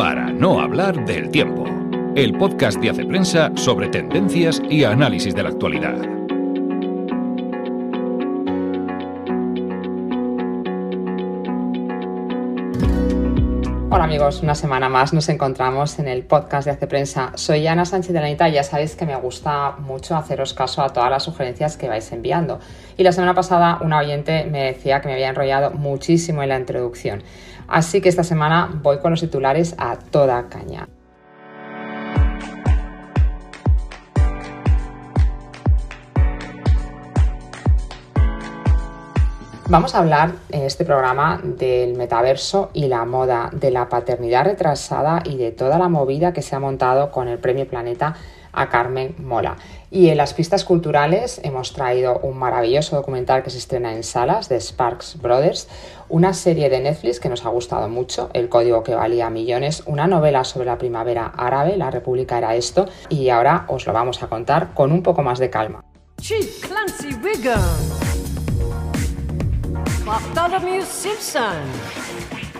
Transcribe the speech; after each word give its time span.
para 0.00 0.32
no 0.32 0.58
hablar 0.58 1.04
del 1.04 1.28
tiempo. 1.28 1.66
El 2.16 2.32
podcast 2.32 2.80
de 2.80 2.88
Hace 2.88 3.04
Prensa 3.04 3.52
sobre 3.54 3.86
tendencias 3.88 4.62
y 4.70 4.84
análisis 4.84 5.34
de 5.34 5.42
la 5.42 5.50
actualidad. 5.50 5.94
Hola 13.90 14.04
amigos, 14.04 14.42
una 14.42 14.54
semana 14.54 14.88
más 14.88 15.12
nos 15.12 15.28
encontramos 15.28 15.98
en 15.98 16.08
el 16.08 16.22
podcast 16.22 16.64
de 16.64 16.70
Hace 16.70 16.86
Prensa. 16.86 17.32
Soy 17.34 17.66
Ana 17.66 17.84
Sánchez 17.84 18.14
de 18.14 18.20
la 18.20 18.26
Anita 18.26 18.48
y 18.48 18.52
ya 18.52 18.62
sabéis 18.62 18.96
que 18.96 19.04
me 19.04 19.16
gusta 19.16 19.72
mucho 19.80 20.16
haceros 20.16 20.54
caso 20.54 20.80
a 20.80 20.94
todas 20.94 21.10
las 21.10 21.24
sugerencias 21.24 21.76
que 21.76 21.88
vais 21.88 22.10
enviando. 22.10 22.58
Y 22.96 23.02
la 23.02 23.12
semana 23.12 23.34
pasada 23.34 23.78
una 23.82 23.98
oyente 23.98 24.46
me 24.46 24.64
decía 24.64 25.02
que 25.02 25.08
me 25.08 25.14
había 25.14 25.28
enrollado 25.28 25.72
muchísimo 25.72 26.42
en 26.42 26.48
la 26.48 26.58
introducción. 26.58 27.22
Así 27.70 28.00
que 28.00 28.08
esta 28.08 28.24
semana 28.24 28.68
voy 28.82 28.98
con 28.98 29.12
los 29.12 29.20
titulares 29.20 29.76
a 29.78 29.96
toda 29.96 30.48
caña. 30.48 30.88
Vamos 39.68 39.94
a 39.94 39.98
hablar 39.98 40.32
en 40.48 40.62
este 40.64 40.84
programa 40.84 41.40
del 41.44 41.96
metaverso 41.96 42.70
y 42.72 42.88
la 42.88 43.04
moda, 43.04 43.50
de 43.52 43.70
la 43.70 43.88
paternidad 43.88 44.44
retrasada 44.46 45.22
y 45.24 45.36
de 45.36 45.52
toda 45.52 45.78
la 45.78 45.88
movida 45.88 46.32
que 46.32 46.42
se 46.42 46.56
ha 46.56 46.58
montado 46.58 47.12
con 47.12 47.28
el 47.28 47.38
Premio 47.38 47.68
Planeta 47.68 48.16
a 48.52 48.68
Carmen 48.68 49.14
Mola. 49.18 49.54
Y 49.92 50.08
en 50.08 50.18
las 50.18 50.34
pistas 50.34 50.64
culturales 50.64 51.40
hemos 51.42 51.72
traído 51.72 52.20
un 52.20 52.38
maravilloso 52.38 52.94
documental 52.94 53.42
que 53.42 53.50
se 53.50 53.58
estrena 53.58 53.92
en 53.92 54.04
salas 54.04 54.48
de 54.48 54.60
Sparks 54.60 55.20
Brothers, 55.20 55.66
una 56.08 56.32
serie 56.32 56.70
de 56.70 56.78
Netflix 56.78 57.18
que 57.18 57.28
nos 57.28 57.44
ha 57.44 57.48
gustado 57.48 57.88
mucho, 57.88 58.30
El 58.32 58.48
código 58.48 58.84
que 58.84 58.94
valía 58.94 59.28
millones, 59.30 59.82
una 59.86 60.06
novela 60.06 60.44
sobre 60.44 60.66
la 60.66 60.78
primavera 60.78 61.32
árabe, 61.36 61.76
La 61.76 61.90
República 61.90 62.38
era 62.38 62.54
esto, 62.54 62.88
y 63.08 63.30
ahora 63.30 63.64
os 63.66 63.84
lo 63.84 63.92
vamos 63.92 64.22
a 64.22 64.28
contar 64.28 64.74
con 64.74 64.92
un 64.92 65.02
poco 65.02 65.22
más 65.22 65.40
de 65.40 65.50
calma. 65.50 65.84
Chief 66.20 66.64
Clancy 66.64 67.08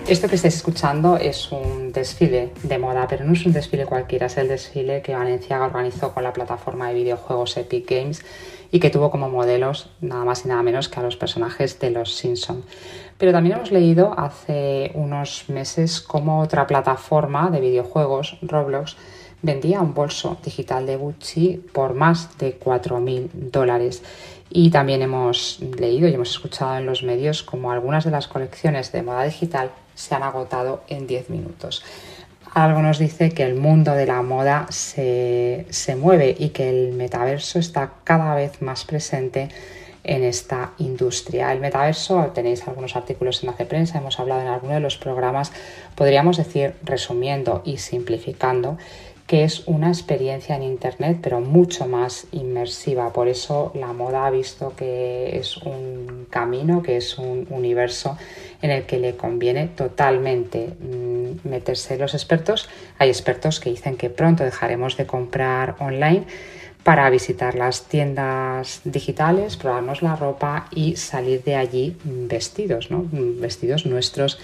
Esto 0.09 0.29
que 0.29 0.35
estáis 0.35 0.57
escuchando 0.57 1.17
es 1.17 1.53
un 1.53 1.80
desfile 1.93 2.53
de 2.63 2.79
moda, 2.79 3.07
pero 3.09 3.25
no 3.25 3.33
es 3.33 3.45
un 3.47 3.53
desfile 3.53 3.87
cualquiera, 3.87 4.27
es 4.27 4.37
el 4.37 4.49
desfile 4.49 5.03
que 5.03 5.15
Valenciaga 5.15 5.67
organizó 5.67 6.13
con 6.13 6.25
la 6.25 6.33
plataforma 6.33 6.89
de 6.89 6.95
videojuegos 6.95 7.57
Epic 7.57 7.91
Games 7.91 8.25
y 8.71 8.81
que 8.81 8.91
tuvo 8.91 9.11
como 9.11 9.29
modelos 9.29 9.91
nada 10.01 10.25
más 10.25 10.45
y 10.45 10.49
nada 10.49 10.63
menos 10.63 10.89
que 10.89 11.01
a 11.01 11.03
los 11.03 11.17
personajes 11.17 11.79
de 11.81 11.91
los 11.91 12.15
Simpson. 12.15 12.65
Pero 13.19 13.33
también 13.33 13.57
hemos 13.57 13.71
leído 13.73 14.15
hace 14.19 14.93
unos 14.95 15.45
meses 15.49 16.01
cómo 16.01 16.41
otra 16.41 16.67
plataforma 16.67 17.51
de 17.51 17.61
videojuegos, 17.61 18.39
Roblox, 18.43 18.97
vendía 19.43 19.81
un 19.81 19.95
bolso 19.95 20.39
digital 20.45 20.87
de 20.87 20.97
Gucci 20.97 21.63
por 21.73 21.95
más 21.95 22.37
de 22.39 22.59
4.000 22.59 23.29
dólares. 23.51 24.03
Y 24.51 24.71
también 24.71 25.03
hemos 25.03 25.61
leído 25.61 26.09
y 26.09 26.15
hemos 26.15 26.31
escuchado 26.31 26.77
en 26.77 26.87
los 26.87 27.03
medios 27.03 27.43
como 27.43 27.71
algunas 27.71 28.05
de 28.05 28.11
las 28.11 28.27
colecciones 28.27 28.91
de 28.93 29.03
moda 29.03 29.25
digital 29.25 29.71
se 29.95 30.15
han 30.15 30.23
agotado 30.23 30.83
en 30.89 31.07
10 31.07 31.31
minutos. 31.31 31.85
Algo 32.53 32.83
nos 32.83 32.99
dice 32.99 33.31
que 33.31 33.45
el 33.45 33.55
mundo 33.55 33.93
de 33.93 34.07
la 34.07 34.23
moda 34.23 34.67
se, 34.71 35.67
se 35.71 35.95
mueve 35.95 36.35
y 36.37 36.49
que 36.49 36.69
el 36.69 36.95
metaverso 36.95 37.61
está 37.61 37.93
cada 38.03 38.35
vez 38.35 38.61
más 38.61 38.85
presente 38.85 39.51
en 40.03 40.25
esta 40.25 40.73
industria. 40.79 41.53
El 41.53 41.61
metaverso, 41.61 42.33
tenéis 42.35 42.67
algunos 42.67 42.97
artículos 42.97 43.43
en 43.43 43.51
Hace 43.51 43.67
Prensa, 43.67 43.99
hemos 43.99 44.19
hablado 44.19 44.41
en 44.41 44.49
alguno 44.49 44.75
de 44.75 44.81
los 44.81 44.97
programas, 44.97 45.53
podríamos 45.95 46.37
decir, 46.37 46.75
resumiendo 46.83 47.63
y 47.65 47.79
simplificando, 47.79 48.79
que 49.31 49.45
es 49.45 49.63
una 49.67 49.87
experiencia 49.91 50.57
en 50.57 50.65
Internet, 50.65 51.19
pero 51.23 51.41
mucho 51.41 51.87
más 51.87 52.27
inmersiva. 52.33 53.13
Por 53.13 53.29
eso 53.29 53.71
la 53.77 53.93
moda 53.93 54.27
ha 54.27 54.31
visto 54.33 54.73
que 54.75 55.39
es 55.39 55.57
un 55.59 56.27
camino, 56.29 56.83
que 56.83 56.97
es 56.97 57.17
un 57.17 57.47
universo 57.49 58.19
en 58.61 58.73
el 58.73 58.87
que 58.87 58.99
le 58.99 59.15
conviene 59.15 59.69
totalmente 59.69 60.75
mm, 60.81 61.49
meterse 61.49 61.97
los 61.97 62.15
expertos. 62.15 62.69
Hay 62.99 63.09
expertos 63.09 63.61
que 63.61 63.71
dicen 63.71 63.97
que 63.97 64.11
pronto 64.11 64.43
dejaremos 64.43 64.97
de 64.97 65.07
comprar 65.07 65.77
online 65.79 66.25
para 66.83 67.09
visitar 67.09 67.55
las 67.55 67.85
tiendas 67.85 68.81
digitales, 68.83 69.57
probarnos 69.57 70.03
la 70.03 70.17
ropa 70.17 70.67
y 70.73 70.97
salir 70.97 71.45
de 71.45 71.55
allí 71.55 71.97
vestidos, 72.03 72.91
¿no? 72.91 73.07
vestidos 73.13 73.87
nuestros 73.87 74.41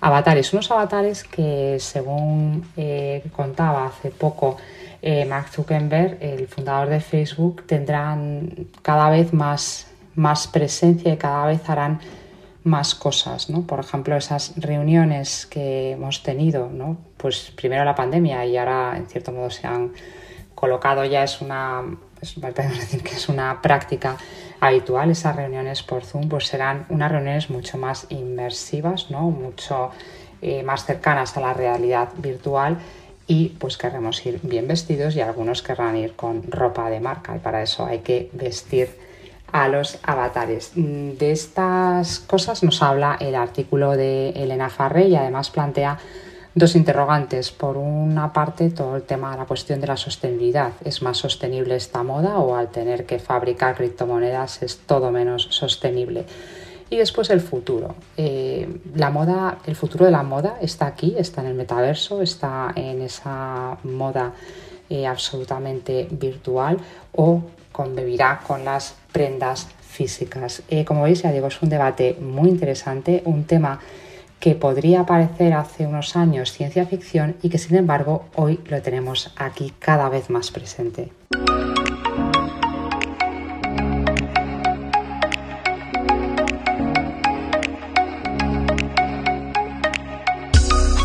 avatares. 0.00 0.52
Unos 0.52 0.70
avatares 0.70 1.24
que, 1.24 1.76
según 1.78 2.66
eh, 2.76 3.24
contaba 3.34 3.86
hace 3.86 4.10
poco 4.10 4.56
eh, 5.02 5.24
Mark 5.24 5.48
Zuckerberg, 5.48 6.18
el 6.20 6.46
fundador 6.48 6.88
de 6.88 7.00
Facebook, 7.00 7.64
tendrán 7.66 8.68
cada 8.82 9.10
vez 9.10 9.32
más, 9.32 9.90
más 10.14 10.46
presencia 10.46 11.12
y 11.12 11.16
cada 11.16 11.46
vez 11.46 11.68
harán 11.68 12.00
más 12.62 12.94
cosas, 12.94 13.48
¿no? 13.48 13.66
Por 13.66 13.80
ejemplo, 13.80 14.16
esas 14.16 14.52
reuniones 14.56 15.46
que 15.46 15.92
hemos 15.92 16.22
tenido, 16.22 16.68
¿no? 16.68 16.98
Pues 17.16 17.52
primero 17.56 17.84
la 17.84 17.94
pandemia 17.94 18.44
y 18.44 18.56
ahora 18.56 18.96
en 18.96 19.06
cierto 19.06 19.32
modo 19.32 19.50
se 19.50 19.66
han 19.66 19.92
colocado 20.54 21.04
ya 21.06 21.24
es 21.24 21.40
una 21.40 21.82
es, 22.20 22.34
decir 22.40 23.02
que 23.02 23.14
es 23.14 23.28
una 23.28 23.62
práctica 23.62 24.16
habitual, 24.60 25.10
esas 25.10 25.36
reuniones 25.36 25.82
por 25.82 26.04
Zoom 26.04 26.28
pues 26.28 26.46
serán 26.46 26.86
unas 26.88 27.10
reuniones 27.10 27.50
mucho 27.50 27.78
más 27.78 28.06
inmersivas, 28.10 29.10
¿no? 29.10 29.22
mucho 29.30 29.90
eh, 30.42 30.62
más 30.62 30.84
cercanas 30.84 31.36
a 31.36 31.40
la 31.40 31.54
realidad 31.54 32.10
virtual 32.16 32.78
y 33.26 33.50
pues 33.58 33.78
querremos 33.78 34.24
ir 34.26 34.40
bien 34.42 34.66
vestidos 34.66 35.14
y 35.16 35.20
algunos 35.20 35.62
querrán 35.62 35.96
ir 35.96 36.14
con 36.14 36.50
ropa 36.50 36.90
de 36.90 37.00
marca 37.00 37.36
y 37.36 37.38
para 37.38 37.62
eso 37.62 37.86
hay 37.86 38.00
que 38.00 38.28
vestir 38.32 38.88
a 39.52 39.68
los 39.68 39.98
avatares. 40.02 40.72
De 40.74 41.30
estas 41.30 42.20
cosas 42.20 42.62
nos 42.62 42.82
habla 42.82 43.16
el 43.20 43.34
artículo 43.34 43.96
de 43.96 44.30
Elena 44.30 44.68
Farré 44.68 45.08
y 45.08 45.16
además 45.16 45.50
plantea 45.50 45.98
dos 46.54 46.74
interrogantes. 46.74 47.50
Por 47.50 47.76
una 47.76 48.32
parte, 48.32 48.70
todo 48.70 48.96
el 48.96 49.02
tema 49.02 49.32
de 49.32 49.38
la 49.38 49.46
cuestión 49.46 49.80
de 49.80 49.86
la 49.86 49.96
sostenibilidad. 49.96 50.72
¿Es 50.84 51.02
más 51.02 51.18
sostenible 51.18 51.76
esta 51.76 52.02
moda 52.02 52.38
o 52.38 52.56
al 52.56 52.68
tener 52.68 53.06
que 53.06 53.18
fabricar 53.18 53.76
criptomonedas 53.76 54.62
es 54.62 54.78
todo 54.78 55.10
menos 55.10 55.48
sostenible? 55.50 56.24
Y 56.90 56.96
después 56.96 57.30
el 57.30 57.40
futuro. 57.40 57.94
Eh, 58.16 58.80
la 58.96 59.10
moda, 59.10 59.58
el 59.64 59.76
futuro 59.76 60.06
de 60.06 60.10
la 60.10 60.24
moda 60.24 60.56
está 60.60 60.86
aquí, 60.86 61.14
está 61.16 61.40
en 61.40 61.48
el 61.48 61.54
metaverso, 61.54 62.20
está 62.20 62.72
en 62.74 63.02
esa 63.02 63.78
moda 63.84 64.32
eh, 64.88 65.06
absolutamente 65.06 66.08
virtual 66.10 66.78
o 67.12 67.42
convivirá 67.70 68.40
con 68.44 68.64
las 68.64 68.96
prendas 69.12 69.68
físicas. 69.80 70.62
Eh, 70.68 70.84
como 70.84 71.04
veis, 71.04 71.22
ya 71.22 71.30
digo, 71.30 71.46
es 71.46 71.62
un 71.62 71.68
debate 71.68 72.16
muy 72.20 72.48
interesante, 72.48 73.22
un 73.24 73.44
tema 73.44 73.78
que 74.40 74.54
podría 74.54 75.04
parecer 75.04 75.52
hace 75.52 75.86
unos 75.86 76.16
años 76.16 76.50
ciencia 76.50 76.86
ficción 76.86 77.36
y 77.42 77.50
que 77.50 77.58
sin 77.58 77.76
embargo 77.76 78.24
hoy 78.34 78.58
lo 78.66 78.80
tenemos 78.80 79.32
aquí 79.36 79.74
cada 79.78 80.08
vez 80.08 80.30
más 80.30 80.50
presente. 80.50 81.12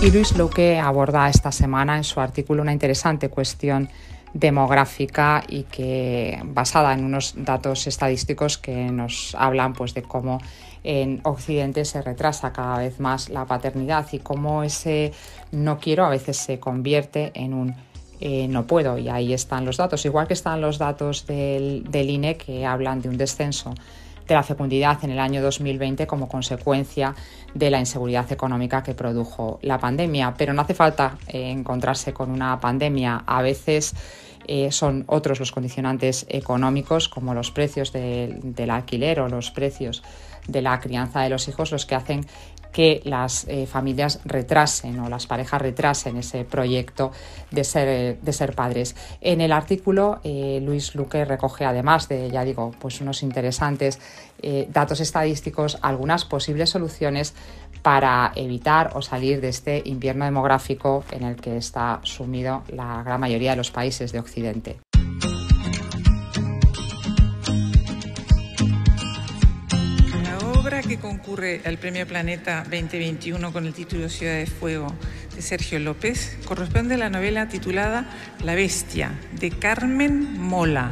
Y 0.02 0.12
Luis 0.12 0.34
que 0.54 0.80
aborda 0.80 1.28
esta 1.30 1.52
semana 1.52 1.98
en 1.98 2.04
su 2.04 2.22
artículo 2.22 2.62
una 2.62 2.72
interesante 2.72 3.30
cuestión 3.30 3.90
demográfica 4.34 5.44
y 5.48 5.64
que 5.64 6.40
basada 6.44 6.94
en 6.94 7.06
unos 7.06 7.34
datos 7.38 7.88
estadísticos 7.88 8.58
que 8.58 8.92
nos 8.92 9.34
hablan 9.36 9.74
pues 9.74 9.94
de 9.94 10.04
cómo 10.04 10.40
en 10.86 11.20
Occidente 11.24 11.84
se 11.84 12.02
retrasa 12.02 12.54
cada 12.54 12.78
vez 12.78 13.00
más 13.00 13.30
la 13.30 13.46
paternidad 13.46 14.06
y 14.12 14.20
cómo 14.20 14.64
ese 14.64 15.12
no 15.52 15.80
quiero 15.80 16.06
a 16.06 16.10
veces 16.10 16.38
se 16.38 16.60
convierte 16.60 17.32
en 17.34 17.54
un 17.54 17.76
eh, 18.22 18.48
no 18.48 18.66
puedo 18.66 18.98
y 18.98 19.10
ahí 19.10 19.34
están 19.34 19.66
los 19.66 19.78
datos, 19.78 20.06
igual 20.06 20.28
que 20.28 20.34
están 20.34 20.62
los 20.62 20.78
datos 20.78 21.26
del, 21.28 21.84
INE 21.92 22.38
que 22.38 22.66
hablan 22.66 23.02
de 23.02 23.10
un 23.10 23.18
descenso 23.18 23.74
de 24.26 24.34
la 24.34 24.44
fecundidad 24.44 25.04
en 25.04 25.12
el 25.12 25.20
año 25.20 25.42
2020 25.42 26.08
como 26.08 26.28
consecuencia 26.28 27.14
de 27.54 27.70
la 27.70 27.80
inseguridad 27.80 28.32
económica 28.32 28.84
que 28.84 28.94
produjo 28.94 29.60
la 29.62 29.80
pandemia. 29.80 30.34
Pero 30.38 30.54
no 30.54 30.62
hace 30.62 30.74
falta 30.74 31.18
eh, 31.28 31.52
encontrarse 31.52 32.14
con 32.14 32.32
una 32.32 32.60
pandemia. 32.60 33.24
A 33.28 33.42
veces 33.44 33.94
eh, 34.48 34.72
son 34.72 35.04
otros 35.08 35.40
los 35.40 35.52
condicionantes 35.52 36.26
económicos, 36.30 37.10
como 37.10 37.34
los 37.34 37.52
precios 37.52 37.92
del 37.92 38.70
alquiler 38.70 39.20
o 39.20 39.28
los 39.28 39.52
precios 39.52 40.04
de 40.48 40.62
la 40.62 40.80
crianza 40.80 41.22
de 41.22 41.30
los 41.30 41.48
hijos, 41.48 41.72
los 41.72 41.86
que 41.86 41.96
hacen 41.96 42.26
que 42.76 43.00
las 43.06 43.48
eh, 43.48 43.68
familias 43.68 44.20
retrasen 44.26 45.00
o 45.00 45.08
las 45.08 45.28
parejas 45.28 45.62
retrasen 45.62 46.18
ese 46.18 46.44
proyecto 46.44 47.14
de 47.50 47.64
ser, 47.64 48.20
de 48.20 48.34
ser 48.34 48.54
padres. 48.54 48.98
En 49.22 49.40
el 49.40 49.54
artículo, 49.54 50.20
eh, 50.26 50.60
Luis 50.62 50.94
Luque 50.94 51.24
recoge, 51.24 51.64
además 51.64 52.10
de, 52.10 52.30
ya 52.30 52.44
digo, 52.44 52.72
pues 52.78 53.00
unos 53.00 53.24
interesantes 53.24 53.98
eh, 54.42 54.68
datos 54.70 55.00
estadísticos, 55.00 55.78
algunas 55.82 56.26
posibles 56.26 56.70
soluciones 56.70 57.34
para 57.82 58.34
evitar 58.36 58.92
o 58.96 59.02
salir 59.02 59.40
de 59.40 59.48
este 59.48 59.82
invierno 59.86 60.26
demográfico 60.26 61.06
en 61.12 61.24
el 61.24 61.38
que 61.38 61.56
está 61.56 62.02
sumido 62.04 62.64
la 62.68 63.04
gran 63.04 63.22
mayoría 63.22 63.52
de 63.52 63.58
los 63.58 63.72
países 63.72 64.12
de 64.12 64.20
Occidente. 64.20 64.85
Concurre 71.06 71.62
al 71.66 71.78
Premio 71.78 72.08
Planeta 72.08 72.64
2021 72.64 73.54
con 73.54 73.68
el 73.68 73.76
título 73.76 74.10
Ciudad 74.10 74.38
de 74.38 74.48
Fuego 74.48 74.92
de 75.36 75.42
Sergio 75.44 75.78
López 75.78 76.36
corresponde 76.46 76.96
a 76.96 76.98
la 76.98 77.12
novela 77.12 77.48
titulada 77.48 78.10
La 78.44 78.56
Bestia 78.56 79.12
de 79.34 79.52
Carmen 79.52 80.42
Mola. 80.42 80.90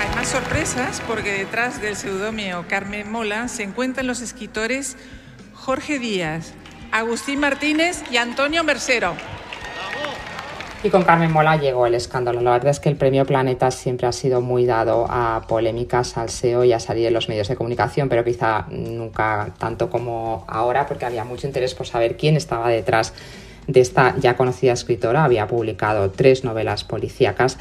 Hay 0.00 0.16
más 0.16 0.28
sorpresas 0.28 1.02
porque 1.06 1.32
detrás 1.32 1.82
del 1.82 1.96
seudónimo 1.96 2.64
Carmen 2.66 3.12
Mola 3.12 3.48
se 3.48 3.64
encuentran 3.64 4.06
los 4.06 4.22
escritores 4.22 4.96
Jorge 5.52 5.98
Díaz, 5.98 6.54
Agustín 6.90 7.38
Martínez 7.38 8.02
y 8.10 8.16
Antonio 8.16 8.64
Mercero. 8.64 9.14
Y 10.84 10.90
con 10.90 11.02
Carmen 11.02 11.32
Mola 11.32 11.56
llegó 11.56 11.86
el 11.86 11.94
escándalo. 11.94 12.42
La 12.42 12.50
verdad 12.50 12.70
es 12.70 12.78
que 12.78 12.90
el 12.90 12.96
premio 12.96 13.24
Planeta 13.24 13.70
siempre 13.70 14.06
ha 14.06 14.12
sido 14.12 14.42
muy 14.42 14.66
dado 14.66 15.06
a 15.08 15.46
polémicas, 15.48 16.18
al 16.18 16.28
SEO 16.28 16.62
y 16.62 16.74
a 16.74 16.78
salir 16.78 17.06
en 17.06 17.14
los 17.14 17.30
medios 17.30 17.48
de 17.48 17.56
comunicación, 17.56 18.10
pero 18.10 18.22
quizá 18.22 18.66
nunca 18.68 19.54
tanto 19.56 19.88
como 19.88 20.44
ahora, 20.46 20.84
porque 20.84 21.06
había 21.06 21.24
mucho 21.24 21.46
interés 21.46 21.74
por 21.74 21.86
saber 21.86 22.18
quién 22.18 22.36
estaba 22.36 22.68
detrás 22.68 23.14
de 23.66 23.80
esta 23.80 24.14
ya 24.18 24.36
conocida 24.36 24.74
escritora. 24.74 25.24
Había 25.24 25.46
publicado 25.46 26.10
tres 26.10 26.44
novelas 26.44 26.84
policíacas 26.84 27.56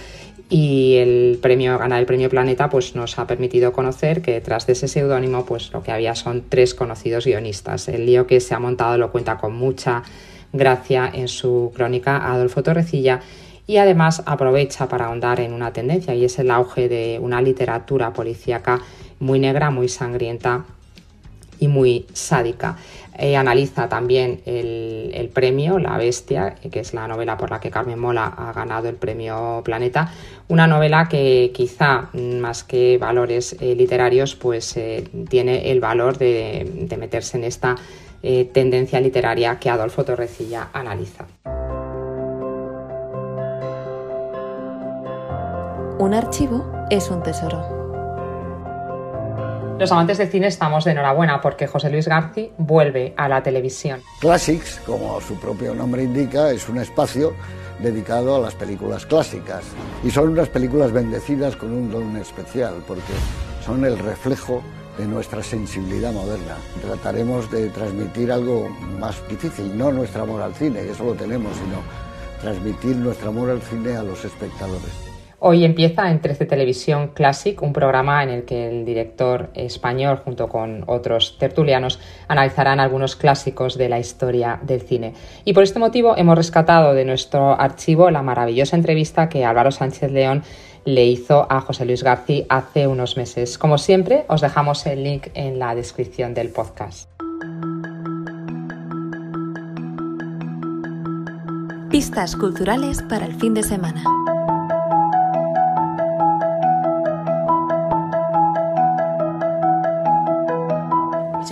y 0.49 0.97
el 0.97 1.39
premio, 1.41 1.77
ganar 1.77 2.01
el 2.01 2.05
premio 2.05 2.29
Planeta 2.29 2.69
pues 2.69 2.93
nos 2.93 3.17
ha 3.19 3.25
permitido 3.25 3.71
conocer 3.71 4.21
que 4.21 4.33
detrás 4.33 4.67
de 4.67 4.73
ese 4.73 4.89
seudónimo 4.89 5.45
pues 5.45 5.71
lo 5.71 5.81
que 5.81 5.93
había 5.93 6.13
son 6.15 6.43
tres 6.49 6.73
conocidos 6.73 7.25
guionistas. 7.25 7.87
El 7.87 8.05
lío 8.05 8.27
que 8.27 8.41
se 8.41 8.53
ha 8.53 8.59
montado 8.59 8.97
lo 8.97 9.13
cuenta 9.13 9.37
con 9.37 9.55
mucha 9.55 10.03
gracia 10.53 11.11
en 11.13 11.27
su 11.27 11.71
crónica 11.75 12.31
Adolfo 12.31 12.63
Torrecilla 12.63 13.19
y 13.65 13.77
además 13.77 14.23
aprovecha 14.25 14.87
para 14.87 15.05
ahondar 15.05 15.39
en 15.39 15.53
una 15.53 15.73
tendencia 15.73 16.13
y 16.13 16.25
es 16.25 16.37
el 16.39 16.51
auge 16.51 16.87
de 16.87 17.19
una 17.21 17.41
literatura 17.41 18.13
policíaca 18.13 18.81
muy 19.19 19.39
negra, 19.39 19.71
muy 19.71 19.89
sangrienta 19.89 20.65
y 21.59 21.67
muy 21.67 22.05
sádica. 22.13 22.75
Eh, 23.17 23.37
analiza 23.37 23.87
también 23.87 24.41
el, 24.45 25.29
premio 25.33 25.79
La 25.79 25.97
Bestia, 25.97 26.55
que 26.55 26.79
es 26.79 26.93
la 26.93 27.07
novela 27.07 27.37
por 27.37 27.51
la 27.51 27.59
que 27.59 27.69
Carmen 27.69 27.99
Mola 27.99 28.25
ha 28.25 28.51
ganado 28.53 28.89
el 28.89 28.95
premio 28.95 29.61
Planeta, 29.63 30.11
una 30.47 30.67
novela 30.67 31.07
que 31.07 31.51
quizá 31.53 32.09
más 32.13 32.63
que 32.63 32.97
valores 32.97 33.55
eh, 33.59 33.75
literarios, 33.75 34.35
pues 34.35 34.75
eh, 34.77 35.07
tiene 35.29 35.71
el 35.71 35.79
valor 35.79 36.17
de 36.17 36.95
meterse 36.99 37.37
en 37.37 37.45
esta 37.45 37.75
eh, 38.23 38.49
tendencia 38.53 39.01
literaria 39.01 39.59
que 39.59 39.69
Adolfo 39.69 40.05
Torrecilla 40.05 40.69
analiza. 40.73 41.25
Un 45.99 46.13
archivo 46.13 46.65
es 46.89 47.09
un 47.09 47.21
tesoro. 47.21 47.83
Los 49.77 49.91
amantes 49.91 50.17
de 50.17 50.27
cine 50.27 50.47
estamos 50.47 50.85
de 50.85 50.91
enhorabuena 50.91 51.41
porque 51.41 51.67
José 51.67 51.89
Luis 51.89 52.07
García 52.07 52.49
vuelve 52.57 53.13
a 53.17 53.27
la 53.27 53.43
televisión. 53.43 54.01
Classics, 54.21 54.79
como 54.85 55.19
su 55.19 55.35
propio 55.35 55.75
nombre 55.75 56.03
indica, 56.03 56.51
es 56.51 56.69
un 56.69 56.77
espacio 56.77 57.33
dedicado 57.79 58.37
a 58.37 58.39
las 58.39 58.55
películas 58.55 59.05
clásicas. 59.05 59.65
Y 60.03 60.11
son 60.11 60.29
unas 60.29 60.47
películas 60.47 60.93
bendecidas 60.93 61.57
con 61.57 61.73
un 61.73 61.91
don 61.91 62.15
especial 62.15 62.75
porque 62.87 63.13
son 63.65 63.83
el 63.83 63.99
reflejo 63.99 64.63
de 64.97 65.05
nuestra 65.05 65.41
sensibilidad 65.41 66.11
moderna. 66.13 66.55
Trataremos 66.81 67.49
de 67.49 67.69
transmitir 67.69 68.31
algo 68.31 68.69
más 68.99 69.27
difícil, 69.27 69.77
no 69.77 69.91
nuestro 69.91 70.23
amor 70.23 70.41
al 70.41 70.53
cine, 70.53 70.81
eso 70.81 71.03
lo 71.03 71.13
tenemos, 71.13 71.55
sino 71.55 71.77
transmitir 72.41 72.95
nuestro 72.97 73.29
amor 73.29 73.49
al 73.49 73.61
cine 73.61 73.95
a 73.95 74.03
los 74.03 74.23
espectadores. 74.25 75.13
Hoy 75.45 75.65
empieza 75.65 76.09
en 76.09 76.21
13 76.21 76.45
Televisión 76.45 77.09
Classic, 77.09 77.61
un 77.61 77.73
programa 77.73 78.23
en 78.23 78.29
el 78.29 78.45
que 78.45 78.69
el 78.69 78.85
director 78.85 79.49
español, 79.55 80.21
junto 80.23 80.47
con 80.47 80.85
otros 80.87 81.37
tertulianos, 81.37 81.99
analizarán 82.29 82.79
algunos 82.79 83.17
clásicos 83.17 83.77
de 83.77 83.89
la 83.89 83.99
historia 83.99 84.57
del 84.61 84.79
cine. 84.83 85.13
Y 85.43 85.51
por 85.51 85.63
este 85.63 85.79
motivo 85.79 86.15
hemos 86.15 86.37
rescatado 86.37 86.93
de 86.93 87.03
nuestro 87.03 87.59
archivo 87.59 88.09
la 88.09 88.21
maravillosa 88.21 88.77
entrevista 88.77 89.27
que 89.27 89.43
Álvaro 89.43 89.71
Sánchez 89.71 90.13
León 90.13 90.43
le 90.85 91.05
hizo 91.05 91.47
a 91.49 91.61
José 91.61 91.85
Luis 91.85 92.03
García 92.03 92.45
hace 92.49 92.87
unos 92.87 93.17
meses. 93.17 93.57
Como 93.57 93.77
siempre, 93.77 94.25
os 94.27 94.41
dejamos 94.41 94.85
el 94.85 95.03
link 95.03 95.27
en 95.33 95.59
la 95.59 95.75
descripción 95.75 96.33
del 96.33 96.49
podcast. 96.49 97.09
Pistas 101.89 102.35
culturales 102.35 103.03
para 103.03 103.25
el 103.25 103.35
fin 103.35 103.53
de 103.53 103.63
semana. 103.63 104.03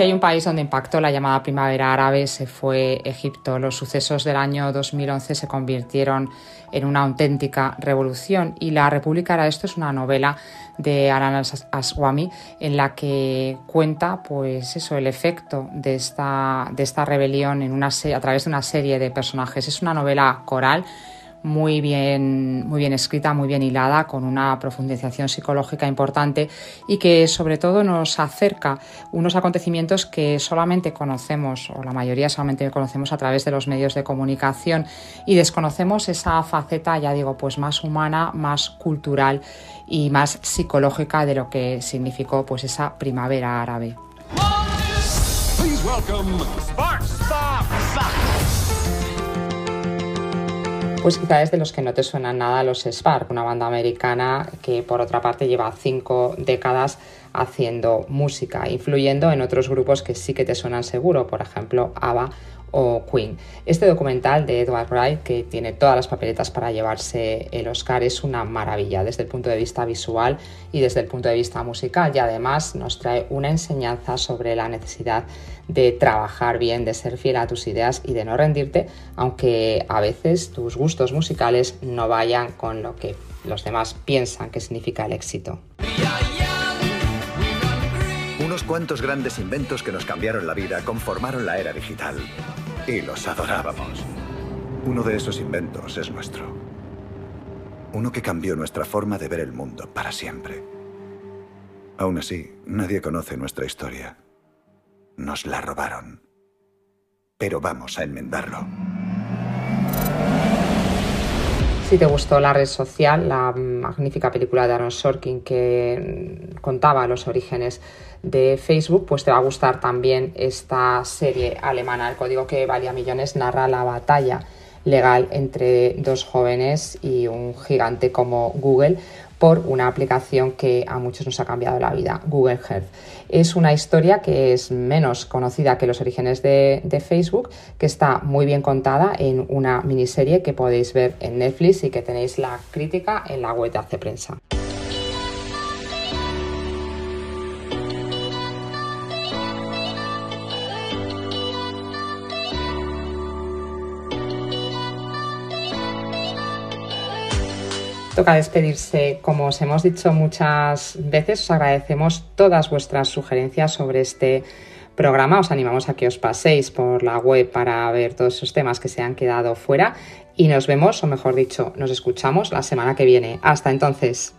Si 0.01 0.05
hay 0.05 0.13
un 0.13 0.19
país 0.19 0.43
donde 0.43 0.63
impactó 0.63 0.99
la 0.99 1.11
llamada 1.11 1.43
primavera 1.43 1.93
árabe, 1.93 2.25
se 2.25 2.47
fue 2.47 3.03
Egipto. 3.05 3.59
Los 3.59 3.75
sucesos 3.75 4.23
del 4.23 4.35
año 4.35 4.73
2011 4.73 5.35
se 5.35 5.47
convirtieron 5.47 6.27
en 6.71 6.85
una 6.85 7.03
auténtica 7.03 7.75
revolución 7.77 8.55
y 8.59 8.71
La 8.71 8.89
República 8.89 9.35
era 9.35 9.45
esto 9.45 9.67
es 9.67 9.77
una 9.77 9.93
novela 9.93 10.37
de 10.79 11.11
Aran 11.11 11.43
Aswami 11.71 12.31
en 12.59 12.77
la 12.77 12.95
que 12.95 13.59
cuenta 13.67 14.23
pues 14.23 14.75
eso 14.75 14.97
el 14.97 15.05
efecto 15.05 15.69
de 15.71 15.93
esta, 15.93 16.67
de 16.71 16.81
esta 16.81 17.05
rebelión 17.05 17.61
a 17.83 18.19
través 18.19 18.45
de 18.45 18.49
una 18.49 18.63
serie 18.63 18.97
de 18.97 19.11
personajes. 19.11 19.67
Es 19.67 19.83
una 19.83 19.93
novela 19.93 20.41
coral 20.45 20.83
muy 21.43 21.81
bien, 21.81 22.67
muy 22.67 22.79
bien 22.79 22.93
escrita, 22.93 23.33
muy 23.33 23.47
bien 23.47 23.63
hilada, 23.63 24.05
con 24.05 24.23
una 24.23 24.57
profundización 24.59 25.29
psicológica 25.29 25.87
importante 25.87 26.49
y 26.87 26.97
que 26.97 27.27
sobre 27.27 27.57
todo 27.57 27.83
nos 27.83 28.19
acerca 28.19 28.79
unos 29.11 29.35
acontecimientos 29.35 30.05
que 30.05 30.39
solamente 30.39 30.93
conocemos, 30.93 31.69
o 31.71 31.83
la 31.83 31.93
mayoría 31.93 32.29
solamente 32.29 32.69
conocemos 32.71 33.11
a 33.11 33.17
través 33.17 33.45
de 33.45 33.51
los 33.51 33.67
medios 33.67 33.95
de 33.95 34.03
comunicación 34.03 34.85
y 35.25 35.35
desconocemos 35.35 36.09
esa 36.09 36.41
faceta, 36.43 36.97
ya 36.97 37.13
digo, 37.13 37.37
pues 37.37 37.57
más 37.57 37.83
humana, 37.83 38.31
más 38.33 38.69
cultural 38.69 39.41
y 39.87 40.09
más 40.09 40.39
psicológica 40.41 41.25
de 41.25 41.35
lo 41.35 41.49
que 41.49 41.81
significó 41.81 42.45
pues 42.45 42.63
esa 42.63 42.97
primavera 42.97 43.61
árabe. 43.61 43.95
Pues 51.01 51.17
quizá 51.17 51.41
es 51.41 51.49
de 51.49 51.57
los 51.57 51.73
que 51.73 51.81
no 51.81 51.95
te 51.95 52.03
suenan 52.03 52.37
nada 52.37 52.63
los 52.63 52.85
Spark, 52.85 53.31
una 53.31 53.41
banda 53.41 53.65
americana 53.65 54.47
que 54.61 54.83
por 54.83 55.01
otra 55.01 55.19
parte 55.19 55.47
lleva 55.47 55.71
cinco 55.71 56.35
décadas 56.37 56.99
haciendo 57.33 58.05
música, 58.07 58.69
influyendo 58.69 59.31
en 59.31 59.41
otros 59.41 59.67
grupos 59.67 60.03
que 60.03 60.13
sí 60.13 60.35
que 60.35 60.45
te 60.45 60.53
suenan 60.53 60.83
seguro, 60.83 61.25
por 61.25 61.41
ejemplo 61.41 61.91
ABBA 61.95 62.29
o 62.71 63.05
Queen. 63.05 63.37
Este 63.65 63.85
documental 63.85 64.45
de 64.45 64.61
Edward 64.61 64.87
Wright, 64.89 65.23
que 65.23 65.43
tiene 65.43 65.73
todas 65.73 65.95
las 65.95 66.07
papeletas 66.07 66.49
para 66.51 66.71
llevarse 66.71 67.47
el 67.51 67.67
Oscar, 67.67 68.03
es 68.03 68.23
una 68.23 68.43
maravilla 68.43 69.03
desde 69.03 69.23
el 69.23 69.29
punto 69.29 69.49
de 69.49 69.57
vista 69.57 69.85
visual 69.85 70.37
y 70.71 70.79
desde 70.79 71.01
el 71.01 71.07
punto 71.07 71.29
de 71.29 71.35
vista 71.35 71.63
musical 71.63 72.11
y 72.15 72.19
además 72.19 72.75
nos 72.75 72.99
trae 72.99 73.27
una 73.29 73.49
enseñanza 73.49 74.17
sobre 74.17 74.55
la 74.55 74.67
necesidad 74.69 75.25
de 75.67 75.91
trabajar 75.91 76.57
bien, 76.57 76.85
de 76.85 76.93
ser 76.93 77.17
fiel 77.17 77.37
a 77.37 77.47
tus 77.47 77.67
ideas 77.67 78.01
y 78.03 78.13
de 78.13 78.25
no 78.25 78.35
rendirte, 78.35 78.87
aunque 79.15 79.85
a 79.87 80.01
veces 80.01 80.51
tus 80.51 80.75
gustos 80.75 81.13
musicales 81.13 81.75
no 81.81 82.07
vayan 82.07 82.51
con 82.53 82.81
lo 82.81 82.95
que 82.95 83.15
los 83.45 83.63
demás 83.63 83.95
piensan 84.05 84.49
que 84.49 84.59
significa 84.59 85.05
el 85.05 85.13
éxito. 85.13 85.59
Unos 88.43 88.63
cuantos 88.63 89.01
grandes 89.01 89.39
inventos 89.39 89.81
que 89.81 89.91
nos 89.91 90.05
cambiaron 90.05 90.45
la 90.45 90.53
vida 90.53 90.81
conformaron 90.83 91.45
la 91.45 91.57
era 91.57 91.73
digital 91.73 92.17
y 92.87 93.01
los 93.01 93.27
adorábamos. 93.27 94.03
Uno 94.85 95.03
de 95.03 95.15
esos 95.15 95.39
inventos 95.39 95.97
es 95.97 96.11
nuestro. 96.11 96.45
Uno 97.93 98.11
que 98.11 98.21
cambió 98.21 98.55
nuestra 98.55 98.85
forma 98.85 99.17
de 99.17 99.27
ver 99.27 99.39
el 99.41 99.51
mundo 99.51 99.93
para 99.93 100.11
siempre. 100.11 100.63
Aún 101.97 102.17
así, 102.17 102.55
nadie 102.65 103.01
conoce 103.01 103.37
nuestra 103.37 103.65
historia. 103.65 104.17
Nos 105.17 105.45
la 105.45 105.61
robaron. 105.61 106.23
Pero 107.37 107.59
vamos 107.59 107.99
a 107.99 108.03
enmendarlo. 108.03 108.65
Si 111.91 111.97
te 111.97 112.05
gustó 112.05 112.39
La 112.39 112.53
Red 112.53 112.67
Social, 112.67 113.27
la 113.27 113.51
magnífica 113.51 114.31
película 114.31 114.65
de 114.65 114.71
Aaron 114.71 114.91
Sorkin 114.91 115.41
que 115.41 116.53
contaba 116.61 117.05
los 117.05 117.27
orígenes 117.27 117.81
de 118.23 118.57
Facebook, 118.57 119.05
pues 119.05 119.25
te 119.25 119.31
va 119.31 119.39
a 119.39 119.41
gustar 119.41 119.81
también 119.81 120.31
esta 120.35 121.03
serie 121.03 121.57
alemana. 121.61 122.09
El 122.09 122.15
código 122.15 122.47
que 122.47 122.65
valía 122.65 122.93
millones 122.93 123.35
narra 123.35 123.67
la 123.67 123.83
batalla 123.83 124.39
legal 124.85 125.27
entre 125.31 125.95
dos 125.97 126.23
jóvenes 126.23 126.97
y 127.01 127.27
un 127.27 127.55
gigante 127.59 128.09
como 128.13 128.51
Google 128.51 128.97
por 129.41 129.63
una 129.65 129.87
aplicación 129.87 130.51
que 130.51 130.85
a 130.87 130.99
muchos 130.99 131.25
nos 131.25 131.39
ha 131.39 131.45
cambiado 131.45 131.79
la 131.79 131.91
vida, 131.95 132.21
Google 132.27 132.59
Health. 132.69 132.85
Es 133.27 133.55
una 133.55 133.73
historia 133.73 134.21
que 134.21 134.53
es 134.53 134.69
menos 134.69 135.25
conocida 135.25 135.79
que 135.79 135.87
los 135.87 135.99
orígenes 135.99 136.43
de, 136.43 136.81
de, 136.83 136.99
Facebook, 136.99 137.49
que 137.79 137.87
está 137.87 138.19
muy 138.19 138.45
bien 138.45 138.61
contada 138.61 139.13
en 139.17 139.47
una 139.49 139.81
miniserie 139.81 140.43
que 140.43 140.53
podéis 140.53 140.93
ver 140.93 141.15
en 141.21 141.39
Netflix 141.39 141.83
y 141.83 141.89
que 141.89 142.03
tenéis 142.03 142.37
la 142.37 142.59
crítica 142.69 143.23
en 143.27 143.41
la 143.41 143.51
web 143.51 143.71
de 143.71 143.79
Hace 143.79 143.97
Prensa. 143.97 144.37
Toca 158.21 158.35
despedirse. 158.35 159.17
Como 159.23 159.47
os 159.47 159.59
hemos 159.63 159.81
dicho 159.81 160.13
muchas 160.13 160.95
veces, 160.99 161.41
os 161.41 161.49
agradecemos 161.49 162.23
todas 162.35 162.69
vuestras 162.69 163.07
sugerencias 163.07 163.73
sobre 163.73 164.01
este 164.01 164.43
programa. 164.95 165.39
Os 165.39 165.49
animamos 165.49 165.89
a 165.89 165.95
que 165.95 166.05
os 166.05 166.19
paséis 166.19 166.69
por 166.69 167.01
la 167.01 167.17
web 167.17 167.49
para 167.49 167.91
ver 167.91 168.13
todos 168.13 168.35
esos 168.35 168.53
temas 168.53 168.79
que 168.79 168.89
se 168.89 169.01
han 169.01 169.15
quedado 169.15 169.55
fuera 169.55 169.95
y 170.37 170.49
nos 170.49 170.67
vemos, 170.67 171.01
o 171.01 171.07
mejor 171.07 171.33
dicho, 171.33 171.73
nos 171.75 171.89
escuchamos 171.89 172.51
la 172.51 172.61
semana 172.61 172.95
que 172.95 173.05
viene. 173.05 173.39
Hasta 173.41 173.71
entonces. 173.71 174.35